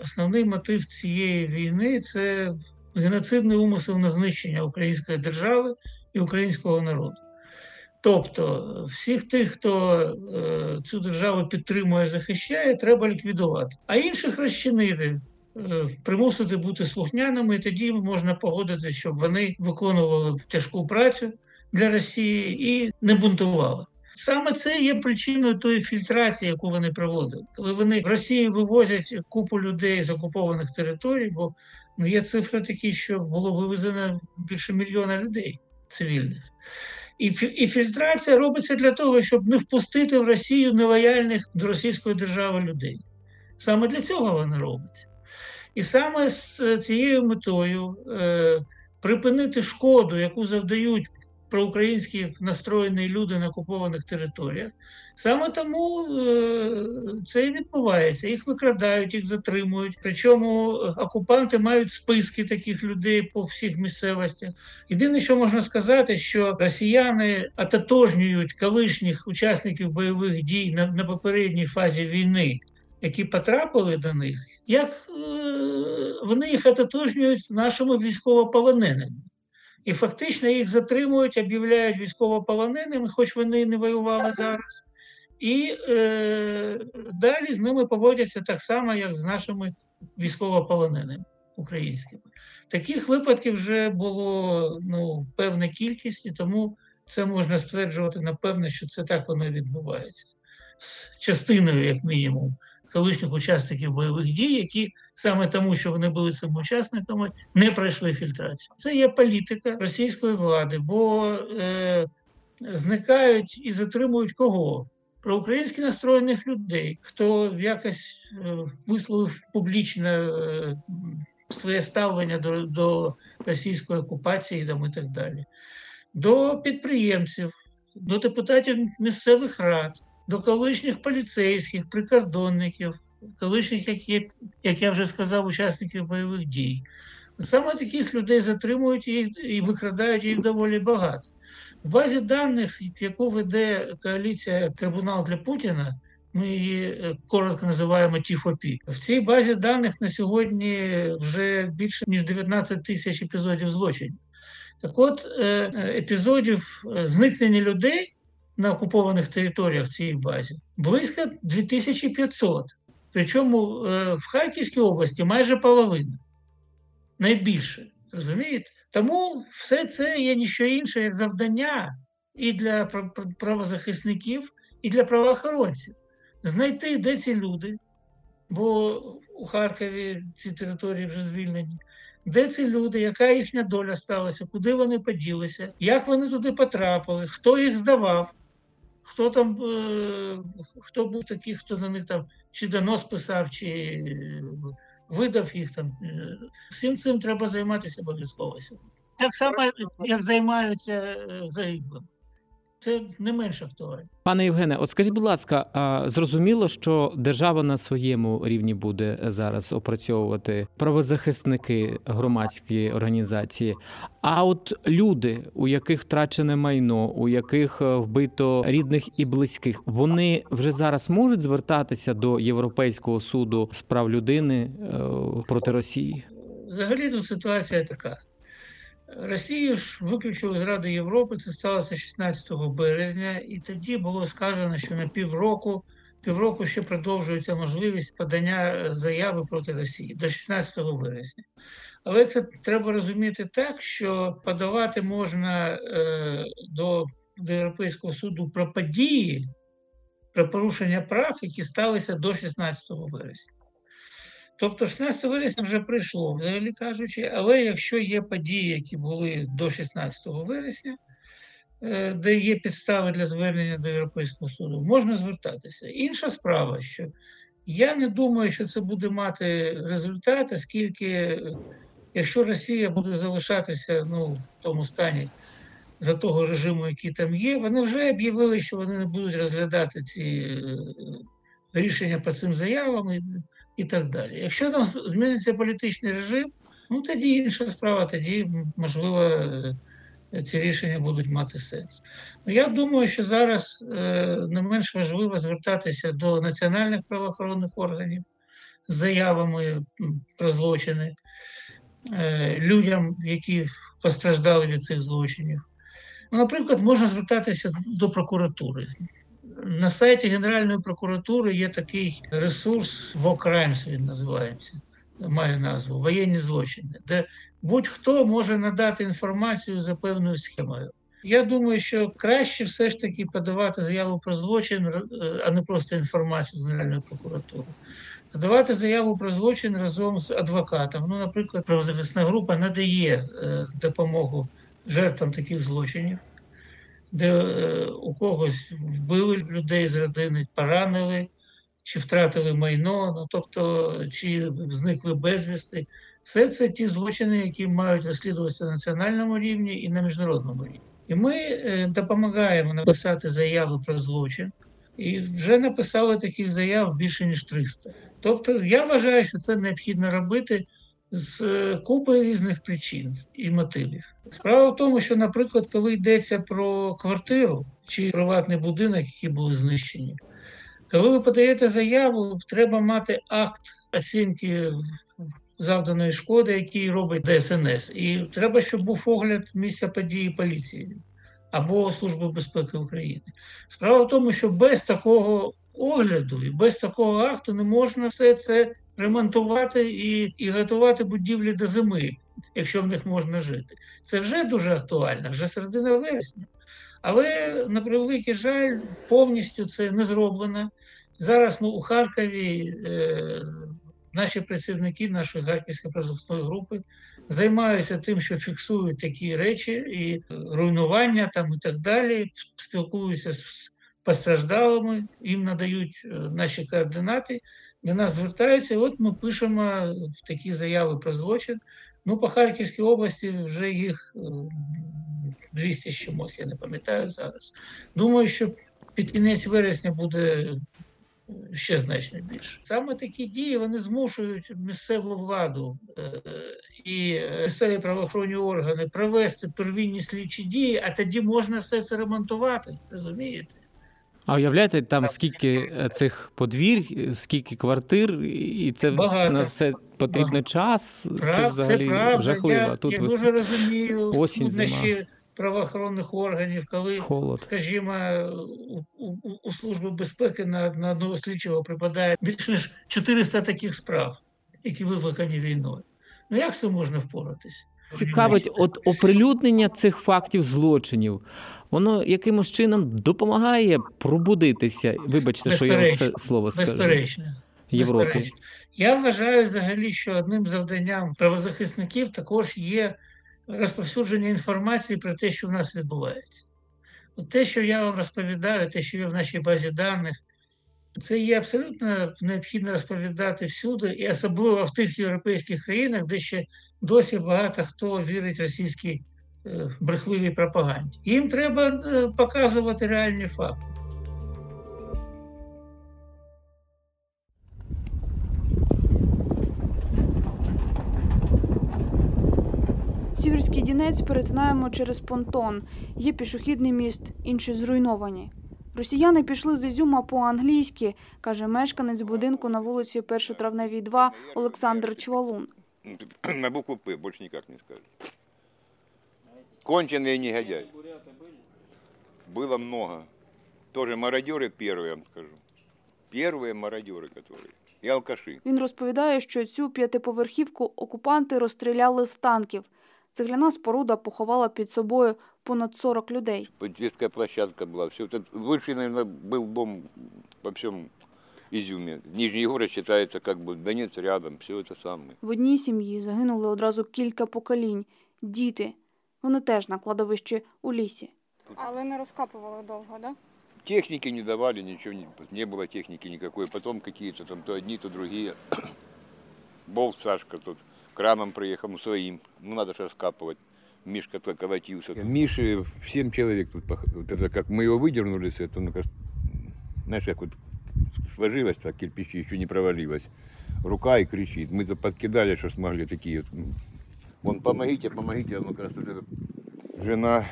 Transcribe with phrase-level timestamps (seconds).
[0.02, 2.54] основний мотив цієї війни це
[2.96, 5.76] геноцидний умисел на знищення української держави
[6.14, 7.16] і українського народу.
[8.04, 10.00] Тобто всіх тих, хто
[10.36, 15.22] е, цю державу підтримує, захищає, треба ліквідувати, а інших розчинити.
[15.58, 21.34] Е, примусити бути слухняними, і тоді можна погодити, щоб вони виконували тяжку працю
[21.74, 23.86] для Росії і не бунтували.
[24.22, 27.44] Саме це є причиною тої фільтрації, яку вони проводили.
[27.56, 31.54] Коли вони в Росії вивозять купу людей з окупованих територій, бо
[31.98, 36.44] ну, є цифри такі, що було вивезено більше мільйона людей цивільних.
[37.20, 37.26] І
[37.56, 43.00] і фільтрація робиться для того, щоб не впустити в Росію нелояльних до російської держави людей.
[43.58, 45.08] Саме для цього вона робиться.
[45.76, 48.66] І саме з цією метою е,
[49.02, 51.08] припинити шкоду, яку завдають
[51.52, 54.72] проукраїнські настроєні люди на окупованих територіях.
[55.16, 56.86] Саме тому е,
[57.28, 58.28] це і відбувається.
[58.28, 59.98] Їх викрадають, їх затримують.
[60.04, 64.50] Причому окупанти мають списки таких людей по всіх місцевостях.
[64.90, 72.06] Єдине, що можна сказати, що росіяни ототожнюють колишніх учасників бойових дій на, на попередній фазі
[72.06, 72.60] війни.
[73.02, 75.14] Які потрапили до них, як е,
[76.26, 79.12] вони їх ототожнюють з нашими військовополоненими
[79.86, 84.86] і фактично їх затримують, об'являють військовополоненими, хоч вони не воювали зараз.
[85.40, 86.80] І е,
[87.14, 89.74] далі з ними поводяться так само, як з нашими
[90.20, 91.24] військовополоненими
[91.56, 92.22] українськими.
[92.68, 99.04] Таких випадків вже було ну, певна кількість, і тому це можна стверджувати напевне, що це
[99.04, 100.28] так воно відбувається
[100.78, 102.58] з частиною, як мінімум,
[102.94, 108.76] колишніх учасників бойових дій, які саме тому, що вони були цими учасниками, не пройшли фільтрацію.
[108.78, 111.26] Це є політика російської влади, бо
[111.60, 112.08] е,
[112.62, 114.90] зникають і затримують кого?
[115.22, 118.58] Про українськи настроєних людей, хто якось е,
[118.88, 120.82] висловив публічно е,
[121.50, 125.46] своє ставлення до до російської окупації там, і так далі,
[126.14, 127.52] до підприємців,
[127.96, 132.94] до депутатів місцевих рад до колишніх поліцейських, прикордонників,
[133.40, 134.28] колишніх, як, є,
[134.64, 136.84] як я вже сказав, учасників бойових дій.
[137.40, 141.30] Саме таких людей затримують їх і викрадають їх доволі багато.
[141.84, 146.00] В базі даних, яку веде коаліція Трибунал для Путіна,
[146.34, 148.80] ми її е, коротко називаємо ТІФОПІ.
[148.88, 154.20] В цій базі даних на сьогодні вже більше ніж 19 тисяч епізодів злочинів.
[154.82, 158.14] Так от е, епізодів е, зникнення людей
[158.62, 162.66] на окупованих територіях в цій базі близько 2500.
[163.14, 166.18] Причому е, в Харківській області майже половина.
[167.20, 167.88] Найбільше.
[168.12, 168.72] розумієте?
[168.92, 171.98] Тому все це є ніщо інше, як завдання
[172.36, 172.86] і для
[173.40, 175.96] правозахисників, і для правоохоронців.
[176.44, 177.78] Знайти, де ці люди,
[178.50, 179.00] бо
[179.36, 181.78] у Харкові ці території вже звільнені.
[182.26, 187.58] Де ці люди, яка їхня доля сталася, куди вони поділися, як вони туди потрапили, хто
[187.58, 188.34] їх здавав,
[189.12, 190.38] хто там, е,
[190.80, 194.44] хто був такий, хто на них там чи донос писав, чи е,
[195.10, 195.98] видав їх там.
[196.04, 196.38] Е,
[196.72, 198.58] Всім цим треба займатися обов'язково.
[199.18, 199.72] Так само,
[200.06, 202.08] як займаються загиблими.
[202.84, 204.04] Це не менш актуально.
[204.24, 209.74] Пане Євгене, от скажіть, будь ласка, а зрозуміло, що держава на своєму рівні буде зараз
[209.74, 213.76] опрацьовувати правозахисники, громадські організації.
[214.22, 220.44] А от люди, у яких втрачене майно, у яких е, вбито рідних і близьких, вони
[220.52, 226.24] вже зараз можуть звертатися до Європейського суду з прав людини е, проти Росії.
[226.68, 228.18] Взагалі тут ситуація така.
[229.20, 234.96] Росію ж виключили з Ради Європи, це сталося 16 березня, і тоді було сказано, що
[234.96, 235.84] на півроку,
[236.22, 241.44] півроку ще продовжується можливість подання заяви проти Росії до 16 вересня.
[242.04, 247.06] Але це треба розуміти так, що подавати можна е, до,
[247.38, 249.48] до Європейського суду про події,
[250.34, 253.54] про порушення прав, які сталися до 16 вересня.
[254.62, 260.22] Тобто 16 вересня вже прийшло, взагалі кажучи, але якщо є події, які були до 16
[260.26, 260.98] вересня,
[261.84, 265.88] е, де є підстави для звернення до Європейського суду, можна звертатися.
[265.88, 267.08] Інша справа, що
[267.66, 271.40] я не думаю, що це буде мати результат, оскільки
[272.14, 275.30] якщо Росія буде залишатися ну, в тому стані
[276.00, 280.24] за того режиму, який там є, вони вже об'явили, що вони не будуть розглядати ці
[280.24, 280.78] е,
[281.74, 283.12] рішення по цим заявам
[283.78, 284.40] і, так далі.
[284.40, 286.52] Якщо там зміниться політичний режим,
[286.90, 289.22] ну тоді інша справа, тоді можливо
[290.34, 292.02] е, ці рішення будуть мати сенс.
[292.46, 298.24] Я думаю, що зараз е, не менш важливо звертатися до національних правоохоронних органів
[298.88, 299.86] з заявами
[300.38, 301.16] про злочини
[302.14, 303.68] е, людям, які
[304.02, 305.60] постраждали від цих злочинів.
[306.32, 308.88] Ну, наприклад, можна звертатися до прокуратури.
[309.66, 314.82] На сайті Генеральної прокуратури є такий ресурс Crimes, він називається,
[315.20, 317.26] має назву воєнні злочини, де
[317.62, 320.92] будь-хто може надати інформацію за певною схемою.
[321.24, 325.02] Я думаю, що краще все ж таки подавати заяву про злочин, е,
[325.46, 327.68] а не просто інформацію з Генеральної прокуратури.
[328.32, 331.06] Подавати заяву про злочин разом з адвокатом.
[331.10, 334.48] Ну, наприклад, правозахисна група надає е, допомогу
[334.88, 336.20] жертвам таких злочинів,
[337.12, 341.28] де е, у когось вбили людей з родини, поранили,
[341.84, 345.88] чи втратили майно, ну тобто, чи зникли безвісти.
[346.24, 350.82] Все це ті злочини, які мають розслідуватися на національному рівні і на міжнародному рівні.
[351.08, 354.52] І ми е, допомагаємо написати заяви про злочин,
[354.98, 357.94] і вже написали таких заяв більше ніж 300.
[358.20, 360.66] Тобто, я вважаю, що це необхідно робити
[361.12, 364.04] з е, купи різних причин і мотивів.
[364.30, 370.16] Справа в тому, що, наприклад, коли йдеться про квартиру чи приватний будинок, які були знищені,
[370.92, 373.62] коли ви подаєте заяву, треба мати акт
[373.94, 374.72] оцінки
[375.60, 377.92] завданої шкоди, який робить ДСНС.
[377.96, 380.98] І треба, щоб був огляд місця події поліції
[381.52, 383.22] або Служби безпеки України.
[383.68, 388.76] Справа в тому, що без такого огляду і без такого акту не можна все це
[389.02, 392.12] ремонтувати і, і готувати будівлі до зими,
[392.56, 393.76] якщо в них можна жити.
[394.04, 396.46] Це вже дуже актуально, вже середина вересня.
[397.02, 400.72] Але на превеликий жаль, повністю це не зроблено.
[401.20, 403.42] Зараз ну, у Харкові е,
[404.14, 406.82] наші працівники нашої харківської правозахисної групи
[407.30, 413.78] займаються тим, що фіксують такі речі і е, руйнування там і так далі, спілкуються з
[414.04, 417.40] постраждалими, їм надають е, наші координати,
[417.84, 418.78] до нас звертаються.
[418.78, 419.96] От ми пишемо
[420.28, 421.60] такі заяви про злочин.
[422.06, 424.20] Ну, по Харківській області вже їх е,
[425.52, 427.54] 200 з чимось, я не пам'ятаю зараз.
[427.96, 428.56] Думаю, що
[428.94, 430.54] під кінець вересня буде
[431.54, 432.62] ще значно більше.
[432.64, 436.22] Саме такі дії вони змушують місцеву владу е,
[436.84, 442.72] і місцеві правоохоронні органи провести первинні слідчі дії, а тоді можна все це ремонтувати.
[442.92, 443.56] Розумієте?
[444.32, 449.34] А уявляєте, там скільки е, цих подвір'я, е, скільки квартир, і це Багато.
[449.34, 450.50] на все потрібно Багато.
[450.50, 451.08] час.
[451.20, 452.24] Прав, це взагалі правда.
[452.24, 452.60] жахливо.
[452.60, 457.42] Я, Тут я дуже розумію осінь, труднощі правоохоронних органів, коли холод.
[457.42, 457.94] скажімо,
[458.98, 464.22] у, у, у Служби безпеки на, на одного слідчого припадає більше ніж 400 таких справ,
[464.64, 465.84] які викликані війною.
[466.30, 467.66] Ну як з цим можна впоратись?
[467.94, 471.22] Цікавить, от оприлюднення цих фактів злочинів,
[471.72, 474.96] воно якимось чином допомагає пробудитися.
[475.08, 476.72] Вибачте, що я це слово скажу.
[476.72, 477.26] Безперечно.
[477.72, 478.06] Європі.
[478.06, 478.38] безперечно.
[478.76, 482.96] Я вважаю взагалі, що одним завданням правозахисників також є
[483.48, 486.46] розповсюдження інформації про те, що в нас відбувається.
[487.16, 490.18] От те, що я вам розповідаю, те, що є в нашій базі даних,
[491.02, 496.46] це є абсолютно необхідно розповідати всюди, і особливо в тих європейських країнах, де ще
[496.82, 499.02] досі багато хто вірить російській
[499.46, 501.00] е, брехливій пропаганді.
[501.06, 503.64] Їм треба е, показувати реальні факти.
[513.20, 515.64] Сіверський Дінець перетинаємо через понтон.
[515.98, 518.32] Є пішохідний міст, інші зруйновані.
[518.76, 525.48] Росіяни пішли з Ізюма по-англійськи, каже мешканець будинку на вулиці 1 травневій 2 Олександр Чвалун.
[526.23, 527.85] На букву П, больше никак не скажешь.
[529.63, 530.67] Конченые негодяи.
[532.29, 533.05] Было много.
[533.73, 535.29] Тоже мародеры первые, я вам скажу.
[536.11, 537.53] Первые мародеры, которые.
[537.83, 538.41] И алкаши.
[538.47, 542.65] Він розповідає, що цю п'ятиповерхівку окупанти розстріляли з танків.
[543.15, 546.51] Цегляна споруда поховала під собою понад 40 людей.
[546.61, 547.89] Детская площадка была.
[547.89, 549.83] Все это лучший, наверное, был дом
[550.43, 550.91] во всем
[551.51, 552.01] Изюме.
[552.15, 555.17] Нижний город считается как бы Донец рядом, все это самое.
[555.23, 557.85] В одній сім'ї загинули одразу кілька поколінь.
[558.23, 558.73] Діти.
[559.23, 561.11] Вони теж на кладовищі у лісі.
[561.55, 563.17] Але не розкапували довго, так?
[563.65, 566.47] Техники не давали, ничего не, не было техники никакой.
[566.47, 568.35] Потом какие-то там то одни, то другие.
[569.67, 570.59] Болт Сашка тут
[570.95, 572.21] краном приехал, ну своим.
[572.41, 573.39] Ну надо же раскапывать.
[573.85, 574.95] Мишка то колотился.
[574.95, 578.85] Миши, семь человек тут, пох- вот это как мы его выдернули с этого, ну как,
[579.87, 580.31] знаешь, как вот
[581.16, 583.04] сложилось так, кирпичи еще не провалилось.
[583.64, 584.52] Рука и кричит.
[584.52, 586.24] Мы подкидали, что смогли такие.
[587.22, 589.04] Вон, помогите, помогите, ну как раз это
[589.84, 590.26] жена,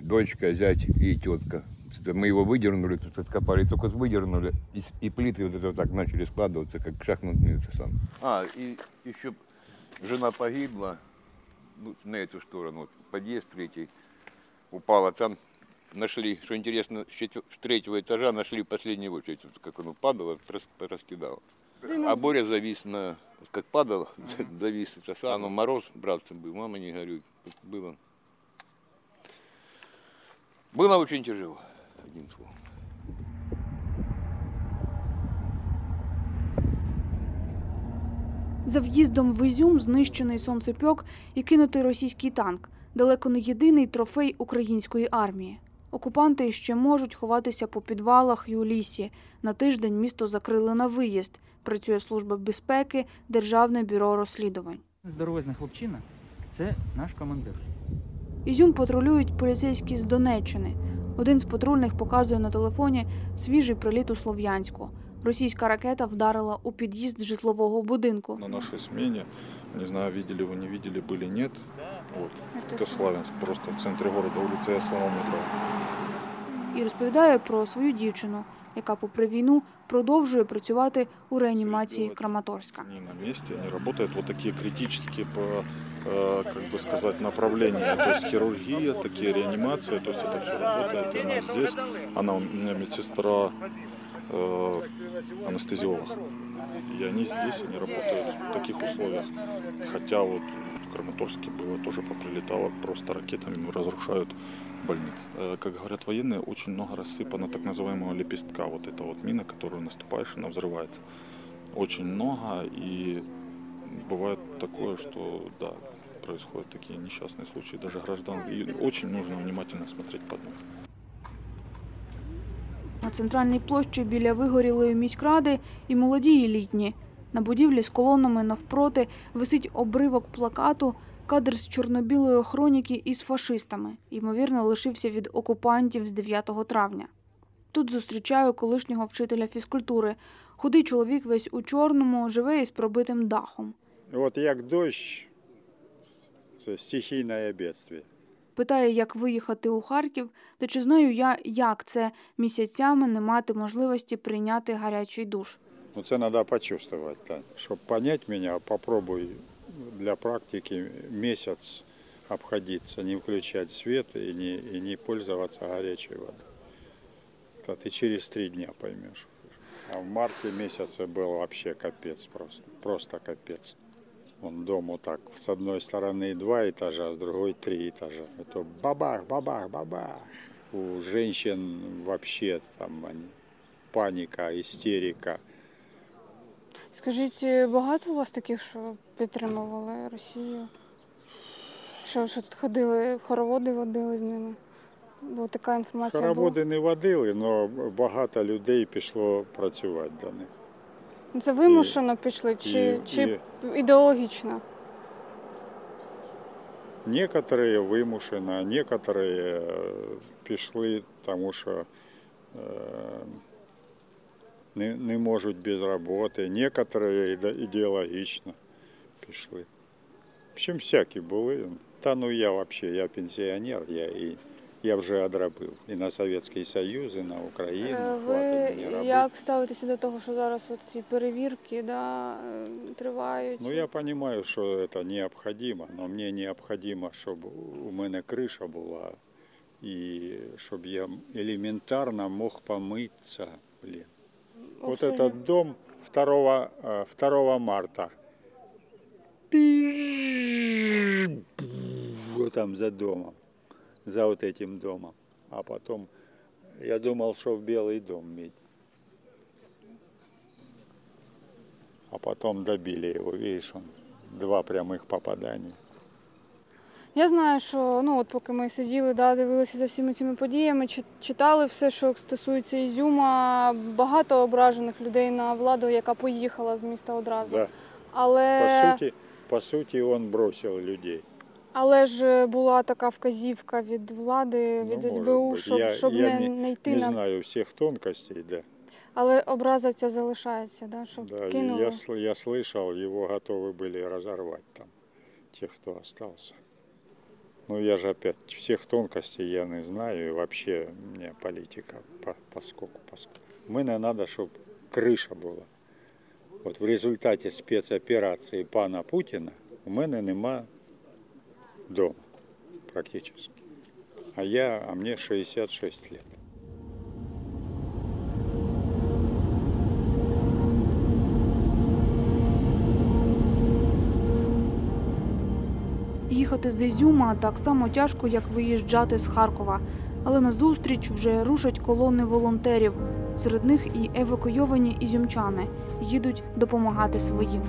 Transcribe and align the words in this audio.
дочка, 0.00 0.52
зять 0.54 0.84
и 0.84 1.18
тетка. 1.18 1.64
Мы 2.06 2.26
его 2.26 2.44
выдернули, 2.44 2.96
тут 2.96 3.18
откопали, 3.18 3.64
только 3.64 3.88
выдернули, 3.88 4.52
и, 4.72 4.82
и 5.02 5.10
плиты 5.10 5.46
вот 5.46 5.54
это 5.54 5.74
так 5.74 5.92
начали 5.92 6.24
складываться, 6.24 6.78
как 6.78 6.94
шахматные 7.04 7.58
это 7.58 7.76
сам. 7.76 7.92
А, 8.22 8.46
и 8.56 8.78
еще 9.04 9.34
жена 10.02 10.30
погибла, 10.30 10.98
ну, 11.76 11.94
на 12.04 12.16
эту 12.16 12.40
сторону, 12.40 12.88
подъезд 13.10 13.46
третий, 13.54 13.90
упала 14.70 15.12
там, 15.12 15.36
нашли, 15.93 16.39
что 16.43 16.55
интересно, 16.55 17.05
с, 17.09 17.13
четвер- 17.13 17.43
с 17.53 17.57
третьего 17.59 17.99
этажа 17.99 18.31
нашли 18.31 18.61
в 18.61 18.67
последнюю 18.67 19.11
очередь, 19.13 19.39
вот 19.43 19.59
как 19.59 19.79
оно 19.79 19.93
падало, 19.93 20.37
рас- 20.47 20.67
раскидало. 20.79 21.39
А 21.83 22.15
Боря 22.15 22.45
завис 22.45 22.83
на, 22.85 23.15
вот 23.39 23.49
как 23.51 23.65
падал, 23.65 24.09
завис 24.59 24.97
это 24.97 25.15
сам, 25.19 25.41
ну, 25.41 25.49
мороз, 25.49 25.83
братцем 25.95 26.37
был, 26.39 26.53
мама 26.53 26.79
не 26.79 26.91
горюй, 26.91 27.21
вот 27.45 27.55
было. 27.63 27.95
Было 30.73 30.97
очень 30.97 31.23
тяжело, 31.23 31.59
одним 32.03 32.29
словом. 32.31 32.53
За 38.65 38.79
в'їздом 38.79 39.33
в 39.33 39.47
Ізюм 39.47 39.79
знищений 39.79 40.39
сонцепьок 40.39 41.05
і 41.35 41.43
кинутий 41.43 41.81
російський 41.81 42.29
танк. 42.31 42.69
Далеко 42.95 43.29
не 43.29 43.39
єдиний 43.39 43.87
трофей 43.87 44.35
української 44.37 45.07
армії. 45.11 45.59
Окупанти 45.91 46.51
ще 46.51 46.75
можуть 46.75 47.15
ховатися 47.15 47.67
по 47.67 47.81
підвалах 47.81 48.45
і 48.47 48.55
у 48.55 48.65
лісі. 48.65 49.11
На 49.41 49.53
тиждень 49.53 49.99
місто 49.99 50.27
закрили 50.27 50.75
на 50.75 50.87
виїзд. 50.87 51.39
Працює 51.63 51.99
служба 51.99 52.37
безпеки, 52.37 53.05
Державне 53.29 53.83
бюро 53.83 54.15
розслідувань. 54.15 54.77
Здоровезна 55.03 55.53
хлопчина 55.53 55.97
це 56.51 56.73
наш 56.97 57.13
командир. 57.13 57.53
Ізюм 58.45 58.73
патрулюють 58.73 59.37
поліцейські 59.37 59.97
з 59.97 60.03
Донеччини. 60.03 60.73
Один 61.17 61.39
з 61.39 61.43
патрульних 61.43 61.97
показує 61.97 62.39
на 62.39 62.49
телефоні 62.51 63.07
свіжий 63.37 63.75
приліт 63.75 64.11
у 64.11 64.15
Слов'янську. 64.15 64.89
Російська 65.23 65.67
ракета 65.67 66.05
вдарила 66.05 66.59
у 66.63 66.71
під'їзд 66.71 67.23
житлового 67.23 67.81
будинку. 67.81 68.37
на 68.41 68.47
нашей 68.47 68.79
смене. 68.79 69.25
Не 69.79 69.87
знаю, 69.87 70.13
видели 70.13 70.43
вы, 70.43 70.55
не 70.55 70.67
видели, 70.67 71.01
были, 71.01 71.25
нет. 71.25 71.51
Вот. 72.19 72.31
Это 72.73 72.85
Славянск, 72.85 73.31
просто 73.41 73.71
в 73.77 73.81
центре 73.81 74.09
города, 74.09 74.39
улица 74.39 74.71
Яслава 74.71 75.05
метро. 75.05 75.39
і 76.75 76.83
розповідає 76.83 77.39
про 77.39 77.65
свою 77.65 77.91
дівчину, 77.91 78.43
яка, 78.75 78.95
попри 78.95 79.27
війну, 79.27 79.63
продовжує 79.87 80.43
працювати 80.43 81.07
у 81.29 81.39
реанімації 81.39 82.09
Краматорська. 82.09 82.81
Они 82.91 83.01
на 83.01 83.27
месте, 83.27 83.53
они 83.53 83.69
работают 83.71 84.15
вот 84.15 84.25
такие 84.25 84.53
критические 84.61 85.25
по, 85.35 85.41
э, 86.09 86.43
как 86.43 86.63
бы 86.73 86.79
сказать, 86.79 87.21
направления. 87.21 87.95
То 87.95 88.09
есть 88.09 88.25
хирургия, 88.27 88.93
такие 88.93 89.33
реанимации, 89.33 89.99
то 89.99 90.11
есть 90.11 90.23
это 90.23 90.41
все 90.41 90.57
работает. 90.59 91.15
И 91.15 91.19
она 91.19 91.41
здесь, 91.41 91.75
она 92.15 92.33
у 92.33 92.39
меня 92.39 92.73
медсестра, 92.73 93.49
э, 94.29 94.81
анестезиолог. 95.47 96.09
И 96.99 97.03
они 97.03 97.25
здесь, 97.25 97.61
они 97.67 97.77
работают 97.77 98.25
в 98.49 98.53
таких 98.53 98.83
условиях. 98.83 99.25
Хотя 99.91 100.21
вот 100.21 100.41
в 100.91 100.93
Краматорске 100.93 101.49
было 101.49 101.77
тоже 101.83 102.01
поприлетало, 102.01 102.71
просто 102.81 103.13
ракетами 103.13 103.71
разрушают 103.71 104.29
больниц. 104.87 105.13
Э, 105.35 105.57
Как 105.59 105.73
говорят 105.73 106.07
военные, 106.07 106.39
очень 106.39 106.73
много 106.73 106.95
рассыпано 106.95 107.47
так 107.47 107.63
называемого 107.63 108.13
лепестка. 108.13 108.65
Вот 108.65 108.87
это 108.87 109.03
вот 109.03 109.23
мина, 109.23 109.43
которую 109.43 109.81
наступаешь, 109.81 110.33
она 110.37 110.47
взрывается. 110.47 111.01
Очень 111.75 112.05
много, 112.05 112.63
и 112.71 113.23
бывает 114.09 114.39
такое, 114.59 114.97
что 114.97 115.49
да, 115.59 115.73
происходят 116.25 116.69
такие 116.69 116.97
несчастные 116.99 117.45
случаи, 117.53 117.77
даже 117.77 117.99
граждан. 117.99 118.39
И 118.49 118.71
очень 118.81 119.09
нужно 119.09 119.35
внимательно 119.35 119.87
смотреть 119.87 120.21
под 120.21 120.39
ноги. 120.43 120.55
На 123.03 123.09
центральній 123.09 123.59
площі 123.59 124.03
біля 124.03 124.33
вигорілої 124.33 124.95
міськради 124.95 125.59
і 125.87 125.95
молоді, 125.95 126.41
і 126.41 126.47
літні. 126.47 126.93
На 127.32 127.40
будівлі 127.40 127.82
з 127.82 127.88
колонами 127.88 128.42
навпроти 128.42 129.08
висить 129.34 129.70
обривок 129.72 130.26
плакату, 130.26 130.94
кадр 131.26 131.56
з 131.56 131.68
чорно-білої 131.68 132.44
хроніки 132.44 133.02
із 133.04 133.20
фашистами. 133.20 133.96
Ймовірно, 134.10 134.64
лишився 134.64 135.10
від 135.10 135.28
окупантів 135.32 136.08
з 136.08 136.12
9 136.12 136.50
травня. 136.68 137.08
Тут 137.72 137.90
зустрічаю 137.90 138.52
колишнього 138.52 139.06
вчителя 139.06 139.46
фізкультури. 139.46 140.14
Худий 140.56 140.82
чоловік 140.82 141.24
весь 141.24 141.48
у 141.52 141.62
чорному, 141.62 142.30
живе 142.30 142.60
із 142.60 142.70
пробитим 142.70 143.28
дахом. 143.28 143.74
От 144.12 144.38
як 144.38 144.62
дощ, 144.62 145.28
це 146.54 146.78
стихійне 146.78 147.54
бедствие. 147.58 148.02
Питає, 148.54 148.90
як 148.90 149.16
виїхати 149.16 149.68
у 149.68 149.80
Харків, 149.80 150.30
та 150.58 150.66
чи 150.66 150.82
знаю 150.82 151.12
я, 151.12 151.38
як 151.44 151.84
це 151.84 152.10
місяцями 152.38 153.08
не 153.08 153.20
мати 153.20 153.54
можливості 153.54 154.16
прийняти 154.16 154.72
гарячий 154.72 155.24
душ. 155.24 155.58
Ну, 155.96 156.02
це 156.02 156.18
треба 156.18 156.44
почувствовать. 156.44 157.24
Так. 157.24 157.40
Щоб 157.56 157.78
понять 157.78 158.28
мене, 158.28 158.58
попробуй 158.64 159.28
для 159.98 160.16
практики 160.16 160.90
місяць 161.10 161.84
обходиться, 162.28 163.02
не 163.02 163.16
включать 163.16 163.70
свет 163.70 164.16
и 164.16 164.32
не, 164.32 164.54
и 164.54 164.80
не 164.80 164.96
пользоваться 164.96 165.66
горячей 165.66 166.16
водой. 166.16 166.34
То 167.66 167.76
ты 167.76 167.90
через 167.90 168.28
три 168.28 168.48
дня 168.48 168.70
поймешь. 168.78 169.26
А 169.92 170.00
в 170.00 170.04
марте 170.04 170.50
месяце 170.50 171.06
был 171.06 171.38
вообще 171.38 171.74
капец 171.74 172.26
просто. 172.26 172.64
Просто 172.82 173.18
капец. 173.18 173.76
Он 174.40 174.64
дом 174.64 174.88
вот 174.88 175.02
так, 175.02 175.20
с 175.36 175.48
одной 175.48 175.80
стороны 175.80 176.34
два 176.34 176.68
этажа, 176.68 177.14
с 177.14 177.18
другой 177.18 177.52
три 177.52 177.90
этажа. 177.90 178.26
Это 178.38 178.64
бабах, 178.82 179.24
бабах, 179.26 179.70
бабах. 179.70 180.18
У 180.72 181.00
женщин 181.00 182.02
вообще 182.04 182.60
там 182.78 183.04
они, 183.04 183.28
паника, 183.92 184.58
истерика. 184.60 185.38
Скажіть, 186.92 187.40
е, 187.42 187.66
багато 187.66 188.12
у 188.12 188.16
вас 188.16 188.30
таких, 188.30 188.62
що 188.62 188.78
підтримували 189.16 190.08
Росію? 190.12 190.68
Що, 192.04 192.26
що 192.26 192.42
тут 192.42 192.54
ходили, 192.54 193.18
хороводи 193.26 193.72
водили 193.72 194.18
з 194.18 194.20
ними? 194.20 194.54
Бо 195.22 195.48
така 195.48 195.76
інформація 195.76 196.20
була. 196.22 196.34
Хороводи 196.34 196.64
не 196.64 196.78
водили, 196.78 197.36
але 197.42 197.66
багато 197.90 198.44
людей 198.44 198.84
пішло 198.86 199.44
працювати 199.56 200.10
до 200.20 200.26
них. 200.26 200.46
Ну, 201.34 201.40
Це 201.40 201.52
вимушено 201.52 202.16
пішли 202.16 202.56
чи, 202.56 203.00
і- 203.04 203.08
чи 203.08 203.40
ідеологічно? 203.74 204.60
Некоторые 207.06 207.78
вимушено, 207.88 208.52
а 208.52 208.62
некоторые 208.62 209.60
е, 209.60 209.62
пішли, 210.42 211.02
тому 211.24 211.52
що 211.52 211.70
е, 211.70 211.84
не, 214.75 214.95
не 214.95 215.17
можуть 215.17 215.57
без 215.57 215.81
роботи, 215.81 216.47
некоторые 216.47 217.33
іде- 217.33 217.55
ідеологічно 217.63 218.53
пішли. 219.27 219.61
В 219.61 220.53
общем, 220.53 220.75
всякі 220.75 221.21
були. 221.21 221.69
Та 221.99 222.15
ну 222.15 222.31
я 222.31 222.51
взагалі, 222.51 222.97
я 222.97 223.07
пенсіонер, 223.07 223.81
я, 223.87 224.05
і, 224.05 224.37
я 224.83 224.95
вже 224.95 225.21
одробив. 225.23 225.73
І 225.87 225.95
на 225.95 226.09
Совєтський 226.09 226.65
Союз, 226.65 227.15
і 227.15 227.21
на 227.21 227.35
Україну. 227.39 227.97
Е, 227.97 228.13
Ви 228.15 228.19
хватить 228.23 228.75
мені 228.75 228.85
робити. 228.85 229.05
як 229.05 229.37
ставитеся 229.37 229.87
до 229.87 229.97
того, 229.97 230.19
що 230.19 230.33
зараз 230.33 230.67
от 230.69 230.79
ці 230.87 231.01
перевірки 231.09 231.83
да, 231.83 232.33
е, 232.33 232.67
тривають? 232.95 233.59
Ну, 233.61 233.73
я 233.73 233.87
понимаю, 233.87 234.43
что 234.43 234.79
это 234.79 235.03
необходимо, 235.03 235.87
но 235.97 236.07
мне 236.07 236.31
необходимо, 236.31 237.07
чтобы 237.25 237.47
у 237.87 237.91
мене 237.91 238.21
криша 238.21 238.67
була, 238.67 239.11
і 239.81 240.21
щоб 240.55 240.85
я 240.85 241.09
элементарно 241.35 242.29
мог 242.29 242.61
помыться. 242.67 243.47
Вот 244.82 245.02
этот 245.02 245.44
дом 245.44 245.76
2, 246.12 246.70
э, 246.82 247.04
2 247.16 247.58
марта. 247.58 248.10
Вот 252.34 252.52
там 252.52 252.74
за 252.76 252.90
домом, 252.90 253.34
за 254.04 254.26
вот 254.26 254.42
этим 254.42 254.78
домом. 254.80 255.14
А 255.50 255.62
потом 255.62 256.08
я 256.80 256.98
думал, 256.98 257.34
что 257.36 257.54
в 257.54 257.62
Белый 257.62 258.00
дом 258.00 258.28
медь. 258.34 258.52
А 262.10 262.18
потом 262.18 262.64
добили 262.64 263.14
его, 263.14 263.30
видишь, 263.30 263.70
он 263.74 263.84
два 264.32 264.62
прямых 264.62 265.06
попадания. 265.06 265.74
Я 267.15 267.29
знаю, 267.29 267.59
що 267.59 268.01
ну 268.03 268.19
от 268.19 268.27
поки 268.27 268.53
ми 268.53 268.69
сиділи, 268.69 269.13
да, 269.13 269.35
дивилися 269.35 269.77
за 269.77 269.85
всіми 269.85 270.13
цими 270.13 270.35
подіями, 270.35 270.87
чи- 270.87 271.03
читали 271.19 271.65
все, 271.65 271.89
що 271.89 272.13
стосується 272.13 272.77
Ізюма, 272.77 273.73
багато 273.95 274.35
ображених 274.35 275.01
людей 275.01 275.31
на 275.31 275.53
владу, 275.53 275.89
яка 275.89 276.13
поїхала 276.13 276.77
з 276.77 276.83
міста 276.83 277.13
одразу. 277.13 277.51
Да. 277.51 277.67
Але, 278.11 278.61
По 278.63 278.91
сути, 278.91 279.13
по 279.49 279.61
сути, 279.61 280.01
он 280.01 280.29
бросил 280.29 280.79
людей. 280.79 281.23
але 281.73 282.05
ж 282.05 282.45
була 282.47 282.83
така 282.83 283.09
вказівка 283.09 283.81
від 283.81 284.11
влади, 284.11 284.83
Ну, 284.83 284.91
від 284.91 285.03
може 285.03 285.11
СБУ, 285.11 285.49
бути. 285.49 285.61
щоб, 285.61 285.79
Я- 285.79 285.89
щоб 285.89 286.13
я 286.13 286.39
не, 286.39 286.49
не 286.49 286.71
йти 286.71 286.91
Не 286.91 286.97
на. 286.97 287.11
знаю 287.11 287.39
всех 287.41 287.73
тонкостей, 287.73 288.43
да. 288.49 288.61
Але 289.13 289.41
образа 289.41 289.93
ця 289.93 290.09
залишається, 290.09 290.87
да, 290.87 291.05
щоб 291.05 291.25
да 291.25 291.47
и 291.47 291.51
кинули. 291.51 291.81
я, 291.81 291.89
сл- 291.89 292.15
я 292.17 292.33
слышал, 292.33 293.03
его 293.05 293.27
готовы 293.27 293.73
были 293.73 294.09
разорвать 294.09 294.65
там, 294.73 294.85
тех, 295.59 295.69
кто 295.73 295.97
остался. 296.01 296.53
Ну, 297.67 297.79
я 297.79 297.97
же 297.97 298.09
опять 298.09 298.35
всех 298.47 298.85
тонкостей 298.85 299.49
я 299.49 299.65
не 299.65 299.83
знаю, 299.83 300.27
и 300.27 300.31
вообще 300.31 300.89
мне 301.13 301.33
политика 301.41 301.97
по, 302.23 302.35
поскольку, 302.53 302.99
поскольку. 303.09 303.41
Мне 303.67 303.97
надо, 303.97 304.25
чтобы 304.25 304.51
крыша 304.89 305.35
была. 305.35 305.65
От 306.63 306.79
в 306.79 306.85
результаті 306.85 307.51
спецоперації 307.51 308.63
пана 308.63 309.03
Путіна 309.03 309.51
у 309.85 309.89
мене 309.89 310.21
нема 310.21 310.65
дома 311.89 312.15
практично. 312.93 313.53
А 314.35 314.43
я, 314.43 314.85
а 314.87 314.95
мне 314.95 315.17
66 315.17 316.11
лет. 316.11 316.25
з 326.82 326.84
Ізюма 326.84 327.34
так 327.40 327.58
само 327.58 327.88
тяжко, 327.88 328.28
як 328.28 328.42
виїжджати 328.54 329.18
з 329.18 329.26
Харкова. 329.26 329.80
Але 330.24 330.40
назустріч 330.40 331.10
вже 331.10 331.44
рушать 331.44 331.78
колони 331.78 332.24
волонтерів. 332.24 332.92
Серед 333.42 333.64
них 333.64 333.86
і 333.86 334.10
евакуйовані 334.14 334.96
ізюмчани 335.00 335.66
їдуть 336.00 336.42
допомагати 336.56 337.20
своїм. 337.20 337.62